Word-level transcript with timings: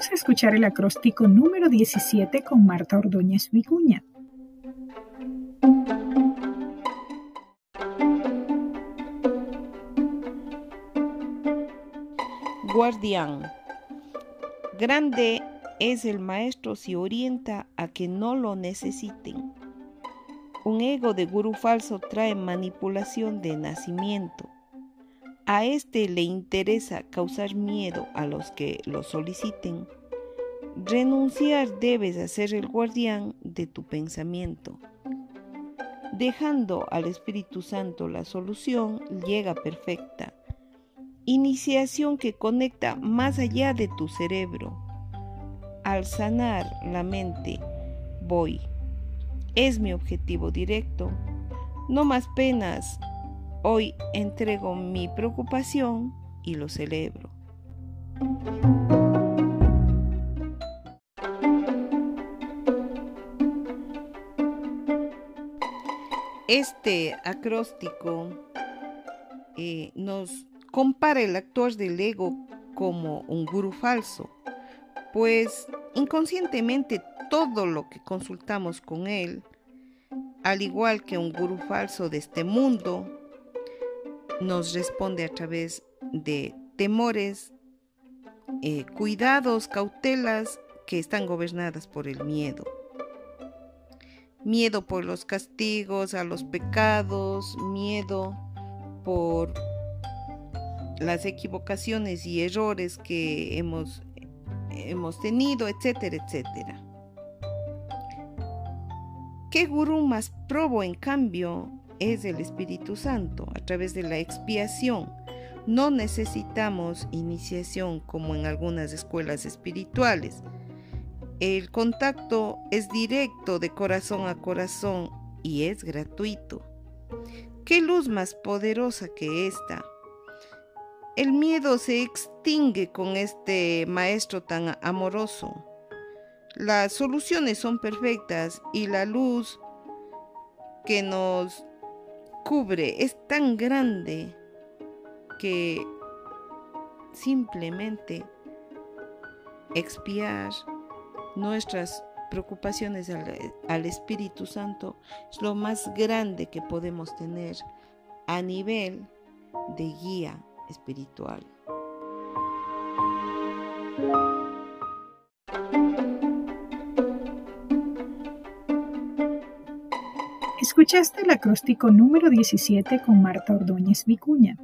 Vamos 0.00 0.12
a 0.12 0.14
escuchar 0.14 0.54
el 0.54 0.64
acróstico 0.64 1.28
número 1.28 1.68
17 1.68 2.42
con 2.42 2.64
Marta 2.64 2.96
Ordóñez 2.96 3.50
Vicuña. 3.50 4.02
Guardián. 12.72 13.52
Grande 14.78 15.42
es 15.80 16.06
el 16.06 16.18
maestro 16.18 16.76
si 16.76 16.94
orienta 16.94 17.66
a 17.76 17.88
que 17.88 18.08
no 18.08 18.36
lo 18.36 18.56
necesiten. 18.56 19.52
Un 20.64 20.80
ego 20.80 21.12
de 21.12 21.26
gurú 21.26 21.52
falso 21.52 21.98
trae 21.98 22.34
manipulación 22.34 23.42
de 23.42 23.54
nacimiento. 23.58 24.48
A 25.46 25.64
este 25.64 26.08
le 26.08 26.22
interesa 26.22 27.02
causar 27.10 27.54
miedo 27.54 28.06
a 28.14 28.26
los 28.26 28.52
que 28.52 28.80
lo 28.84 29.02
soliciten. 29.02 29.88
Renunciar 30.76 31.80
debes 31.80 32.16
a 32.16 32.28
ser 32.28 32.54
el 32.54 32.68
guardián 32.68 33.34
de 33.42 33.66
tu 33.66 33.82
pensamiento. 33.82 34.78
Dejando 36.12 36.86
al 36.90 37.06
Espíritu 37.06 37.62
Santo 37.62 38.08
la 38.08 38.24
solución 38.24 39.00
llega 39.26 39.54
perfecta. 39.54 40.34
Iniciación 41.24 42.18
que 42.18 42.34
conecta 42.34 42.96
más 42.96 43.38
allá 43.38 43.74
de 43.74 43.88
tu 43.96 44.08
cerebro. 44.08 44.76
Al 45.84 46.04
sanar 46.04 46.66
la 46.84 47.02
mente, 47.02 47.58
voy. 48.22 48.60
Es 49.54 49.78
mi 49.80 49.92
objetivo 49.92 50.50
directo. 50.50 51.10
No 51.88 52.04
más 52.04 52.28
penas. 52.36 53.00
Hoy 53.62 53.94
entrego 54.14 54.74
mi 54.74 55.06
preocupación 55.08 56.14
y 56.42 56.54
lo 56.54 56.70
celebro. 56.70 57.28
Este 66.48 67.14
acróstico 67.22 68.30
eh, 69.58 69.92
nos 69.94 70.46
compara 70.72 71.20
el 71.20 71.36
actor 71.36 71.76
del 71.76 72.00
ego 72.00 72.34
como 72.74 73.20
un 73.28 73.44
gurú 73.44 73.72
falso, 73.72 74.30
pues 75.12 75.66
inconscientemente 75.94 77.02
todo 77.28 77.66
lo 77.66 77.90
que 77.90 78.00
consultamos 78.02 78.80
con 78.80 79.06
él, 79.06 79.42
al 80.44 80.62
igual 80.62 81.04
que 81.04 81.18
un 81.18 81.30
gurú 81.30 81.58
falso 81.58 82.08
de 82.08 82.16
este 82.16 82.42
mundo, 82.42 83.19
nos 84.40 84.72
responde 84.72 85.24
a 85.24 85.28
través 85.28 85.82
de 86.12 86.54
temores, 86.76 87.52
eh, 88.62 88.84
cuidados, 88.96 89.68
cautelas 89.68 90.60
que 90.86 90.98
están 90.98 91.26
gobernadas 91.26 91.86
por 91.86 92.08
el 92.08 92.24
miedo. 92.24 92.64
Miedo 94.44 94.86
por 94.86 95.04
los 95.04 95.24
castigos, 95.24 96.14
a 96.14 96.24
los 96.24 96.44
pecados, 96.44 97.56
miedo 97.58 98.34
por 99.04 99.52
las 100.98 101.24
equivocaciones 101.26 102.24
y 102.26 102.42
errores 102.42 102.98
que 102.98 103.58
hemos, 103.58 104.02
hemos 104.70 105.20
tenido, 105.20 105.68
etcétera, 105.68 106.24
etcétera. 106.24 106.82
¿Qué 109.50 109.66
gurú 109.66 110.06
más 110.06 110.32
probo, 110.48 110.82
en 110.82 110.94
cambio, 110.94 111.70
es 112.00 112.24
el 112.24 112.40
Espíritu 112.40 112.96
Santo 112.96 113.46
a 113.54 113.64
través 113.64 113.94
de 113.94 114.02
la 114.02 114.18
expiación? 114.18 115.12
No 115.66 115.90
necesitamos 115.90 117.06
iniciación 117.12 118.00
como 118.00 118.34
en 118.34 118.46
algunas 118.46 118.92
escuelas 118.92 119.46
espirituales. 119.46 120.42
El 121.38 121.70
contacto 121.70 122.58
es 122.70 122.88
directo 122.88 123.58
de 123.58 123.70
corazón 123.70 124.26
a 124.26 124.34
corazón 124.34 125.10
y 125.42 125.64
es 125.64 125.84
gratuito. 125.84 126.62
¿Qué 127.64 127.80
luz 127.80 128.08
más 128.08 128.34
poderosa 128.34 129.08
que 129.14 129.46
esta? 129.46 129.84
El 131.16 131.32
miedo 131.32 131.78
se 131.78 132.02
extingue 132.02 132.90
con 132.90 133.16
este 133.16 133.84
maestro 133.86 134.42
tan 134.42 134.76
amoroso. 134.82 135.64
Las 136.56 136.92
soluciones 136.92 137.58
son 137.58 137.78
perfectas 137.78 138.62
y 138.72 138.86
la 138.86 139.04
luz 139.04 139.60
que 140.84 141.02
nos 141.02 141.64
cubre 142.44 143.02
es 143.02 143.16
tan 143.28 143.56
grande 143.56 144.34
que 145.38 145.86
simplemente 147.12 148.24
expiar 149.74 150.50
nuestras 151.36 152.04
preocupaciones 152.30 153.10
al, 153.68 153.86
Espíritu 153.86 154.46
Santo 154.46 154.96
es 155.30 155.42
lo 155.42 155.54
más 155.54 155.92
grande 155.94 156.46
que 156.46 156.62
podemos 156.62 157.14
tener 157.16 157.56
a 158.26 158.40
nivel 158.40 159.06
de 159.76 159.84
guía 160.02 160.42
espiritual. 160.68 161.44
Escuchaste 170.80 171.20
el 171.24 171.30
acróstico 171.30 171.90
número 171.90 172.30
17 172.30 173.02
con 173.04 173.20
Marta 173.20 173.54
Ordóñez 173.54 174.06
Vicuña. 174.06 174.56